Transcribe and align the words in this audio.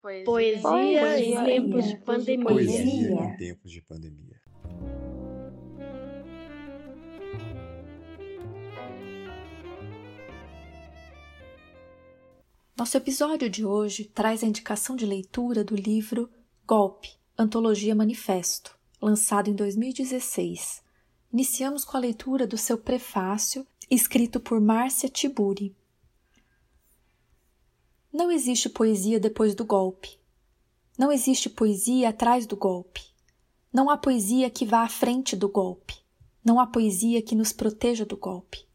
Poesia, 0.00 0.62
Poesia 0.62 1.20
em 1.20 1.44
tempos 1.44 1.88
de 1.88 1.96
pandemia. 1.96 2.44
Poesia 2.44 3.10
em 3.10 3.36
tempos 3.36 3.72
de 3.72 3.82
pandemia. 3.82 4.40
Nosso 12.76 12.96
episódio 12.96 13.50
de 13.50 13.64
hoje 13.64 14.04
traz 14.04 14.44
a 14.44 14.46
indicação 14.46 14.94
de 14.94 15.04
leitura 15.04 15.64
do 15.64 15.74
livro 15.74 16.30
Golpe, 16.64 17.10
Antologia 17.36 17.92
Manifesto, 17.92 18.78
lançado 19.02 19.50
em 19.50 19.54
2016. 19.54 20.80
Iniciamos 21.32 21.84
com 21.84 21.96
a 21.96 22.00
leitura 22.00 22.46
do 22.46 22.56
seu 22.56 22.78
prefácio, 22.78 23.66
escrito 23.90 24.38
por 24.38 24.60
Márcia 24.60 25.08
Tiburi. 25.08 25.74
Não 28.18 28.32
existe 28.32 28.68
poesia 28.68 29.20
depois 29.20 29.54
do 29.54 29.64
golpe. 29.64 30.18
Não 30.98 31.12
existe 31.12 31.48
poesia 31.48 32.08
atrás 32.08 32.46
do 32.46 32.56
golpe. 32.56 33.00
Não 33.72 33.88
há 33.88 33.96
poesia 33.96 34.50
que 34.50 34.66
vá 34.66 34.82
à 34.82 34.88
frente 34.88 35.36
do 35.36 35.48
golpe. 35.48 35.94
Não 36.44 36.58
há 36.58 36.66
poesia 36.66 37.22
que 37.22 37.36
nos 37.36 37.52
proteja 37.52 38.04
do 38.04 38.16
golpe. 38.16 38.66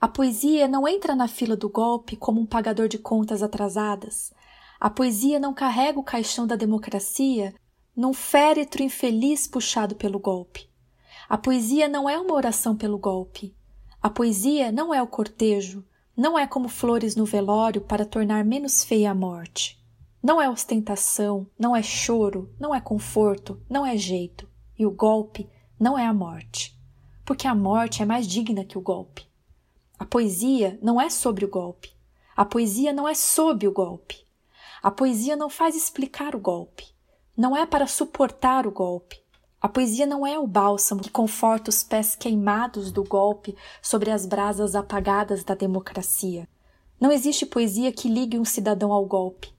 A 0.00 0.08
poesia 0.08 0.66
não 0.66 0.88
entra 0.88 1.14
na 1.14 1.28
fila 1.28 1.54
do 1.54 1.68
golpe 1.68 2.16
como 2.16 2.40
um 2.40 2.46
pagador 2.46 2.88
de 2.88 2.96
contas 2.96 3.42
atrasadas. 3.42 4.32
A 4.80 4.88
poesia 4.88 5.38
não 5.38 5.52
carrega 5.52 6.00
o 6.00 6.02
caixão 6.02 6.46
da 6.46 6.56
democracia 6.56 7.54
num 7.94 8.14
féretro 8.14 8.82
infeliz 8.82 9.46
puxado 9.46 9.94
pelo 9.94 10.18
golpe. 10.18 10.70
A 11.28 11.36
poesia 11.36 11.86
não 11.86 12.08
é 12.08 12.18
uma 12.18 12.32
oração 12.32 12.74
pelo 12.74 12.96
golpe. 12.96 13.54
A 14.00 14.08
poesia 14.08 14.72
não 14.72 14.94
é 14.94 15.02
o 15.02 15.06
cortejo, 15.06 15.84
não 16.16 16.38
é 16.38 16.46
como 16.46 16.68
flores 16.68 17.16
no 17.16 17.24
velório 17.24 17.80
para 17.80 18.04
tornar 18.04 18.44
menos 18.44 18.84
feia 18.84 19.10
a 19.10 19.14
morte. 19.14 19.80
Não 20.22 20.40
é 20.40 20.50
ostentação, 20.50 21.46
não 21.58 21.74
é 21.74 21.82
choro, 21.82 22.54
não 22.58 22.74
é 22.74 22.80
conforto, 22.80 23.60
não 23.68 23.86
é 23.86 23.96
jeito. 23.96 24.48
E 24.78 24.84
o 24.84 24.90
golpe 24.90 25.48
não 25.78 25.98
é 25.98 26.04
a 26.04 26.12
morte. 26.12 26.78
Porque 27.24 27.46
a 27.46 27.54
morte 27.54 28.02
é 28.02 28.04
mais 28.04 28.26
digna 28.26 28.64
que 28.64 28.76
o 28.76 28.82
golpe. 28.82 29.26
A 29.98 30.04
poesia 30.04 30.78
não 30.82 31.00
é 31.00 31.08
sobre 31.08 31.44
o 31.44 31.48
golpe. 31.48 31.90
A 32.36 32.44
poesia 32.44 32.92
não 32.92 33.08
é 33.08 33.14
sob 33.14 33.66
o 33.66 33.72
golpe. 33.72 34.24
A 34.82 34.90
poesia 34.90 35.36
não 35.36 35.48
faz 35.48 35.76
explicar 35.76 36.34
o 36.34 36.40
golpe. 36.40 36.86
Não 37.36 37.56
é 37.56 37.64
para 37.64 37.86
suportar 37.86 38.66
o 38.66 38.70
golpe. 38.70 39.22
A 39.62 39.68
poesia 39.68 40.06
não 40.06 40.26
é 40.26 40.38
o 40.38 40.46
bálsamo 40.46 41.02
que 41.02 41.10
conforta 41.10 41.68
os 41.68 41.84
pés 41.84 42.16
queimados 42.16 42.90
do 42.90 43.04
golpe 43.04 43.54
sobre 43.82 44.10
as 44.10 44.24
brasas 44.24 44.74
apagadas 44.74 45.44
da 45.44 45.54
democracia. 45.54 46.48
Não 46.98 47.12
existe 47.12 47.44
poesia 47.44 47.92
que 47.92 48.08
ligue 48.08 48.38
um 48.38 48.44
cidadão 48.44 48.90
ao 48.90 49.04
golpe. 49.04 49.52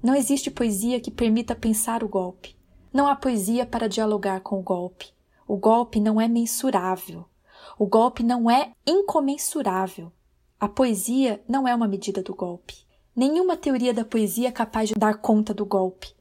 Não 0.00 0.14
existe 0.14 0.52
poesia 0.52 1.00
que 1.00 1.10
permita 1.10 1.56
pensar 1.56 2.04
o 2.04 2.08
golpe. 2.08 2.56
Não 2.92 3.08
há 3.08 3.16
poesia 3.16 3.66
para 3.66 3.88
dialogar 3.88 4.40
com 4.40 4.60
o 4.60 4.62
golpe. 4.62 5.12
O 5.48 5.56
golpe 5.56 5.98
não 5.98 6.20
é 6.20 6.28
mensurável. 6.28 7.24
O 7.76 7.86
golpe 7.86 8.22
não 8.22 8.48
é 8.48 8.70
incomensurável. 8.86 10.12
A 10.60 10.68
poesia 10.68 11.42
não 11.48 11.66
é 11.66 11.74
uma 11.74 11.88
medida 11.88 12.22
do 12.22 12.36
golpe. 12.36 12.76
Nenhuma 13.16 13.56
teoria 13.56 13.92
da 13.92 14.04
poesia 14.04 14.48
é 14.48 14.52
capaz 14.52 14.90
de 14.90 14.94
dar 14.94 15.14
conta 15.14 15.52
do 15.52 15.66
golpe. 15.66 16.14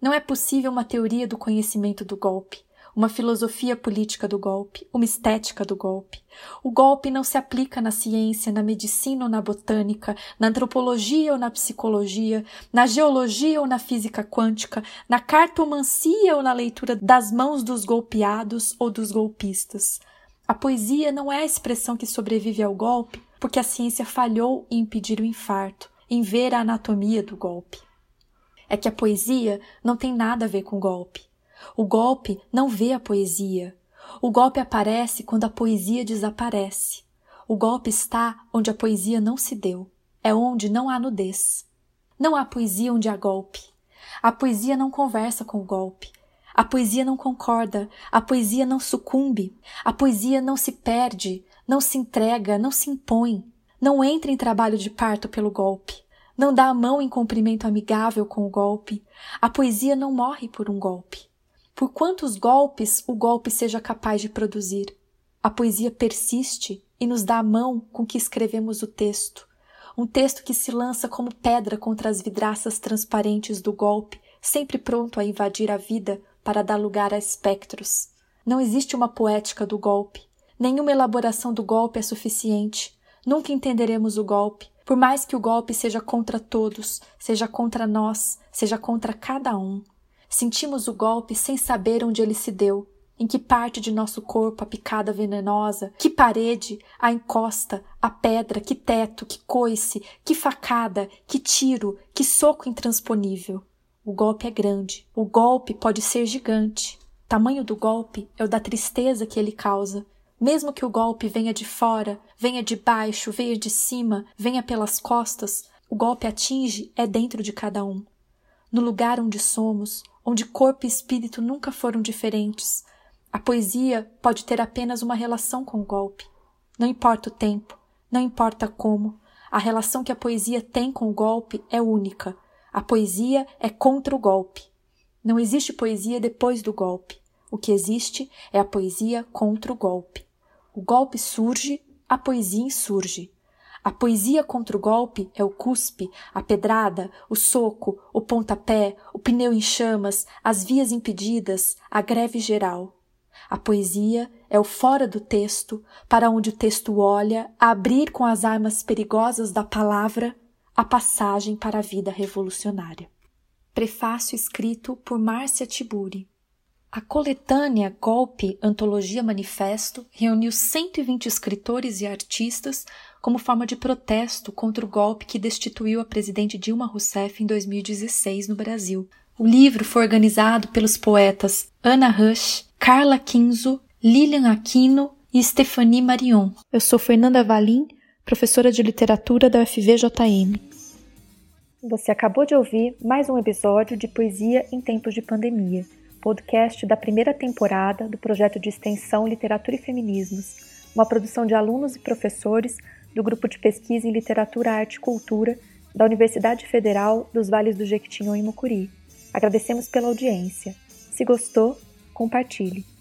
Não 0.00 0.12
é 0.12 0.20
possível 0.20 0.70
uma 0.70 0.84
teoria 0.84 1.26
do 1.26 1.36
conhecimento 1.36 2.04
do 2.04 2.16
golpe 2.16 2.67
uma 2.94 3.08
filosofia 3.08 3.76
política 3.76 4.26
do 4.26 4.38
golpe, 4.38 4.86
uma 4.92 5.04
estética 5.04 5.64
do 5.64 5.76
golpe. 5.76 6.22
O 6.62 6.70
golpe 6.70 7.10
não 7.10 7.24
se 7.24 7.36
aplica 7.36 7.80
na 7.80 7.90
ciência, 7.90 8.52
na 8.52 8.62
medicina 8.62 9.24
ou 9.24 9.30
na 9.30 9.40
botânica, 9.40 10.16
na 10.38 10.48
antropologia 10.48 11.32
ou 11.32 11.38
na 11.38 11.50
psicologia, 11.50 12.44
na 12.72 12.86
geologia 12.86 13.60
ou 13.60 13.66
na 13.66 13.78
física 13.78 14.22
quântica, 14.24 14.82
na 15.08 15.20
cartomancia 15.20 16.36
ou 16.36 16.42
na 16.42 16.52
leitura 16.52 16.96
das 16.96 17.30
mãos 17.32 17.62
dos 17.62 17.84
golpeados 17.84 18.74
ou 18.78 18.90
dos 18.90 19.12
golpistas. 19.12 20.00
A 20.46 20.54
poesia 20.54 21.12
não 21.12 21.30
é 21.30 21.42
a 21.42 21.44
expressão 21.44 21.96
que 21.96 22.06
sobrevive 22.06 22.62
ao 22.62 22.74
golpe, 22.74 23.22
porque 23.38 23.58
a 23.58 23.62
ciência 23.62 24.04
falhou 24.04 24.66
em 24.70 24.80
impedir 24.80 25.20
o 25.20 25.24
infarto, 25.24 25.90
em 26.08 26.22
ver 26.22 26.54
a 26.54 26.60
anatomia 26.60 27.22
do 27.22 27.36
golpe. 27.36 27.78
É 28.68 28.76
que 28.76 28.88
a 28.88 28.92
poesia 28.92 29.60
não 29.84 29.96
tem 29.96 30.14
nada 30.14 30.46
a 30.46 30.48
ver 30.48 30.62
com 30.62 30.80
golpe. 30.80 31.27
O 31.76 31.84
golpe 31.84 32.40
não 32.52 32.68
vê 32.68 32.92
a 32.92 33.00
poesia. 33.00 33.76
O 34.20 34.30
golpe 34.30 34.58
aparece 34.58 35.22
quando 35.22 35.44
a 35.44 35.50
poesia 35.50 36.04
desaparece. 36.04 37.04
O 37.46 37.56
golpe 37.56 37.88
está 37.88 38.44
onde 38.52 38.70
a 38.70 38.74
poesia 38.74 39.20
não 39.20 39.36
se 39.36 39.54
deu. 39.54 39.90
É 40.22 40.34
onde 40.34 40.68
não 40.68 40.90
há 40.90 40.98
nudez. 40.98 41.66
Não 42.18 42.34
há 42.34 42.44
poesia 42.44 42.92
onde 42.92 43.08
há 43.08 43.16
golpe. 43.16 43.62
A 44.20 44.32
poesia 44.32 44.76
não 44.76 44.90
conversa 44.90 45.44
com 45.44 45.60
o 45.60 45.64
golpe. 45.64 46.10
A 46.52 46.64
poesia 46.64 47.04
não 47.04 47.16
concorda. 47.16 47.88
A 48.10 48.20
poesia 48.20 48.66
não 48.66 48.80
sucumbe. 48.80 49.56
A 49.84 49.92
poesia 49.92 50.42
não 50.42 50.56
se 50.56 50.72
perde, 50.72 51.44
não 51.66 51.80
se 51.80 51.96
entrega, 51.96 52.58
não 52.58 52.72
se 52.72 52.90
impõe. 52.90 53.44
Não 53.80 54.02
entra 54.02 54.32
em 54.32 54.36
trabalho 54.36 54.76
de 54.76 54.90
parto 54.90 55.28
pelo 55.28 55.50
golpe. 55.50 55.94
Não 56.36 56.52
dá 56.52 56.66
a 56.66 56.74
mão 56.74 57.00
em 57.00 57.08
cumprimento 57.08 57.66
amigável 57.66 58.26
com 58.26 58.44
o 58.44 58.50
golpe. 58.50 59.04
A 59.40 59.48
poesia 59.48 59.94
não 59.94 60.12
morre 60.12 60.48
por 60.48 60.68
um 60.68 60.78
golpe 60.78 61.27
por 61.78 61.92
quantos 61.92 62.36
golpes 62.36 63.04
o 63.06 63.14
golpe 63.14 63.52
seja 63.52 63.80
capaz 63.80 64.20
de 64.20 64.28
produzir. 64.28 64.96
A 65.40 65.48
poesia 65.48 65.92
persiste 65.92 66.84
e 66.98 67.06
nos 67.06 67.22
dá 67.22 67.38
a 67.38 67.42
mão 67.44 67.78
com 67.92 68.04
que 68.04 68.18
escrevemos 68.18 68.82
o 68.82 68.86
texto, 68.88 69.46
um 69.96 70.04
texto 70.04 70.42
que 70.42 70.52
se 70.52 70.72
lança 70.72 71.08
como 71.08 71.32
pedra 71.32 71.76
contra 71.76 72.10
as 72.10 72.20
vidraças 72.20 72.80
transparentes 72.80 73.62
do 73.62 73.72
golpe, 73.72 74.20
sempre 74.42 74.76
pronto 74.76 75.20
a 75.20 75.24
invadir 75.24 75.70
a 75.70 75.76
vida 75.76 76.20
para 76.42 76.64
dar 76.64 76.74
lugar 76.74 77.14
a 77.14 77.18
espectros. 77.18 78.08
Não 78.44 78.60
existe 78.60 78.96
uma 78.96 79.06
poética 79.06 79.64
do 79.64 79.78
golpe. 79.78 80.26
Nenhuma 80.58 80.90
elaboração 80.90 81.54
do 81.54 81.62
golpe 81.62 82.00
é 82.00 82.02
suficiente. 82.02 82.98
Nunca 83.24 83.52
entenderemos 83.52 84.18
o 84.18 84.24
golpe, 84.24 84.68
por 84.84 84.96
mais 84.96 85.24
que 85.24 85.36
o 85.36 85.40
golpe 85.40 85.72
seja 85.72 86.00
contra 86.00 86.40
todos, 86.40 87.00
seja 87.20 87.46
contra 87.46 87.86
nós, 87.86 88.36
seja 88.50 88.76
contra 88.76 89.12
cada 89.12 89.56
um. 89.56 89.84
Sentimos 90.28 90.88
o 90.88 90.92
golpe 90.92 91.34
sem 91.34 91.56
saber 91.56 92.04
onde 92.04 92.20
ele 92.20 92.34
se 92.34 92.52
deu, 92.52 92.86
em 93.18 93.26
que 93.26 93.38
parte 93.38 93.80
de 93.80 93.90
nosso 93.90 94.22
corpo 94.22 94.62
a 94.62 94.66
picada 94.66 95.12
venenosa, 95.12 95.92
que 95.98 96.08
parede, 96.08 96.78
a 96.98 97.10
encosta, 97.10 97.84
a 98.00 98.08
pedra, 98.08 98.60
que 98.60 98.74
teto, 98.74 99.26
que 99.26 99.40
coice, 99.46 100.02
que 100.24 100.34
facada, 100.34 101.08
que 101.26 101.38
tiro, 101.38 101.98
que 102.14 102.22
soco 102.22 102.68
intransponível. 102.68 103.62
O 104.04 104.12
golpe 104.12 104.46
é 104.46 104.50
grande, 104.50 105.06
o 105.14 105.24
golpe 105.24 105.74
pode 105.74 106.00
ser 106.00 106.24
gigante. 106.26 106.98
Tamanho 107.28 107.64
do 107.64 107.76
golpe 107.76 108.28
é 108.38 108.44
o 108.44 108.48
da 108.48 108.60
tristeza 108.60 109.26
que 109.26 109.38
ele 109.38 109.52
causa. 109.52 110.06
Mesmo 110.40 110.72
que 110.72 110.84
o 110.84 110.88
golpe 110.88 111.28
venha 111.28 111.52
de 111.52 111.64
fora, 111.64 112.20
venha 112.36 112.62
de 112.62 112.76
baixo, 112.76 113.32
venha 113.32 113.56
de 113.58 113.68
cima, 113.68 114.24
venha 114.36 114.62
pelas 114.62 115.00
costas, 115.00 115.64
o 115.90 115.96
golpe 115.96 116.26
atinge 116.26 116.92
é 116.94 117.06
dentro 117.06 117.42
de 117.42 117.52
cada 117.52 117.84
um. 117.84 118.04
No 118.70 118.80
lugar 118.80 119.18
onde 119.18 119.38
somos, 119.38 120.02
onde 120.28 120.44
corpo 120.44 120.84
e 120.84 120.86
espírito 120.86 121.40
nunca 121.40 121.72
foram 121.72 122.02
diferentes. 122.02 122.84
A 123.32 123.38
poesia 123.38 124.12
pode 124.20 124.44
ter 124.44 124.60
apenas 124.60 125.00
uma 125.00 125.14
relação 125.14 125.64
com 125.64 125.80
o 125.80 125.86
golpe. 125.86 126.28
Não 126.78 126.86
importa 126.86 127.30
o 127.30 127.32
tempo, 127.32 127.78
não 128.10 128.20
importa 128.20 128.68
como, 128.68 129.18
a 129.50 129.56
relação 129.56 130.04
que 130.04 130.12
a 130.12 130.16
poesia 130.16 130.60
tem 130.60 130.92
com 130.92 131.08
o 131.08 131.14
golpe 131.14 131.64
é 131.70 131.80
única. 131.80 132.36
A 132.70 132.82
poesia 132.82 133.46
é 133.58 133.70
contra 133.70 134.14
o 134.14 134.18
golpe. 134.18 134.62
Não 135.24 135.38
existe 135.38 135.72
poesia 135.72 136.20
depois 136.20 136.60
do 136.60 136.74
golpe. 136.74 137.18
O 137.50 137.56
que 137.56 137.72
existe 137.72 138.30
é 138.52 138.58
a 138.58 138.66
poesia 138.66 139.24
contra 139.32 139.72
o 139.72 139.76
golpe. 139.76 140.26
O 140.74 140.82
golpe 140.82 141.16
surge, 141.16 141.82
a 142.06 142.18
poesia 142.18 142.64
insurge. 142.64 143.32
A 143.82 143.90
poesia 143.90 144.42
contra 144.42 144.76
o 144.76 144.80
golpe 144.80 145.30
é 145.34 145.42
o 145.42 145.50
cuspe, 145.50 146.10
a 146.34 146.42
pedrada, 146.42 147.10
o 147.28 147.36
soco, 147.36 147.98
o 148.12 148.20
pontapé, 148.20 148.96
o 149.12 149.18
pneu 149.18 149.52
em 149.52 149.60
chamas, 149.60 150.26
as 150.42 150.64
vias 150.64 150.92
impedidas, 150.92 151.76
a 151.90 152.00
greve 152.00 152.38
geral. 152.38 152.96
A 153.48 153.56
poesia 153.56 154.30
é 154.50 154.58
o 154.58 154.64
fora 154.64 155.06
do 155.06 155.20
texto, 155.20 155.82
para 156.08 156.28
onde 156.28 156.50
o 156.50 156.56
texto 156.56 156.98
olha, 156.98 157.50
a 157.58 157.70
abrir 157.70 158.10
com 158.10 158.24
as 158.24 158.44
armas 158.44 158.82
perigosas 158.82 159.52
da 159.52 159.64
palavra 159.64 160.36
a 160.76 160.84
passagem 160.84 161.56
para 161.56 161.78
a 161.78 161.82
vida 161.82 162.10
revolucionária. 162.10 163.10
Prefácio 163.74 164.36
escrito 164.36 164.96
por 164.96 165.18
Márcia 165.18 165.66
Tiburi. 165.66 166.28
A 166.90 167.02
coletânea 167.02 167.94
Golpe 168.00 168.58
Antologia 168.62 169.22
Manifesto 169.22 170.06
reuniu 170.10 170.50
120 170.50 171.26
escritores 171.26 172.00
e 172.00 172.06
artistas 172.06 172.86
como 173.20 173.36
forma 173.36 173.66
de 173.66 173.76
protesto 173.76 174.50
contra 174.50 174.86
o 174.86 174.88
golpe 174.88 175.26
que 175.26 175.38
destituiu 175.38 176.00
a 176.00 176.04
presidente 176.04 176.56
Dilma 176.56 176.86
Rousseff 176.86 177.42
em 177.42 177.46
2016 177.46 178.48
no 178.48 178.56
Brasil. 178.56 179.06
O 179.38 179.46
livro 179.46 179.84
foi 179.84 180.02
organizado 180.02 180.68
pelos 180.68 180.96
poetas 180.96 181.68
Ana 181.82 182.08
Rush, 182.08 182.64
Carla 182.78 183.18
Quinzo, 183.18 183.82
Lilian 184.02 184.50
Aquino 184.50 185.10
e 185.32 185.44
Stephanie 185.44 186.00
Marion. 186.00 186.52
Eu 186.72 186.80
sou 186.80 186.98
Fernanda 186.98 187.44
Valim, 187.44 187.86
professora 188.24 188.72
de 188.72 188.82
literatura 188.82 189.50
da 189.50 189.60
UFVJM. 189.60 190.56
Você 191.82 192.10
acabou 192.10 192.46
de 192.46 192.54
ouvir 192.54 192.96
mais 193.04 193.28
um 193.28 193.36
episódio 193.36 193.94
de 193.94 194.08
Poesia 194.08 194.66
em 194.72 194.80
Tempos 194.80 195.12
de 195.12 195.20
Pandemia, 195.20 195.84
podcast 196.18 196.84
da 196.86 196.96
primeira 196.96 197.32
temporada 197.32 198.08
do 198.08 198.18
projeto 198.18 198.58
de 198.58 198.68
extensão 198.68 199.26
Literatura 199.26 199.76
e 199.76 199.80
Feminismos, 199.80 200.56
uma 200.94 201.06
produção 201.06 201.46
de 201.46 201.54
alunos 201.54 201.96
e 201.96 202.00
professores 202.00 202.76
do 203.14 203.22
Grupo 203.22 203.48
de 203.48 203.58
Pesquisa 203.58 204.06
em 204.06 204.12
Literatura, 204.12 204.72
Arte 204.72 204.96
e 204.96 205.00
Cultura 205.00 205.58
da 205.94 206.04
Universidade 206.04 206.66
Federal 206.66 207.28
dos 207.32 207.48
Vales 207.48 207.76
do 207.76 207.84
Jequitinhonha 207.84 208.42
e 208.42 208.44
Mucuri. 208.44 208.90
Agradecemos 209.32 209.88
pela 209.88 210.08
audiência. 210.08 210.74
Se 210.88 211.24
gostou, 211.24 211.78
compartilhe. 212.12 212.97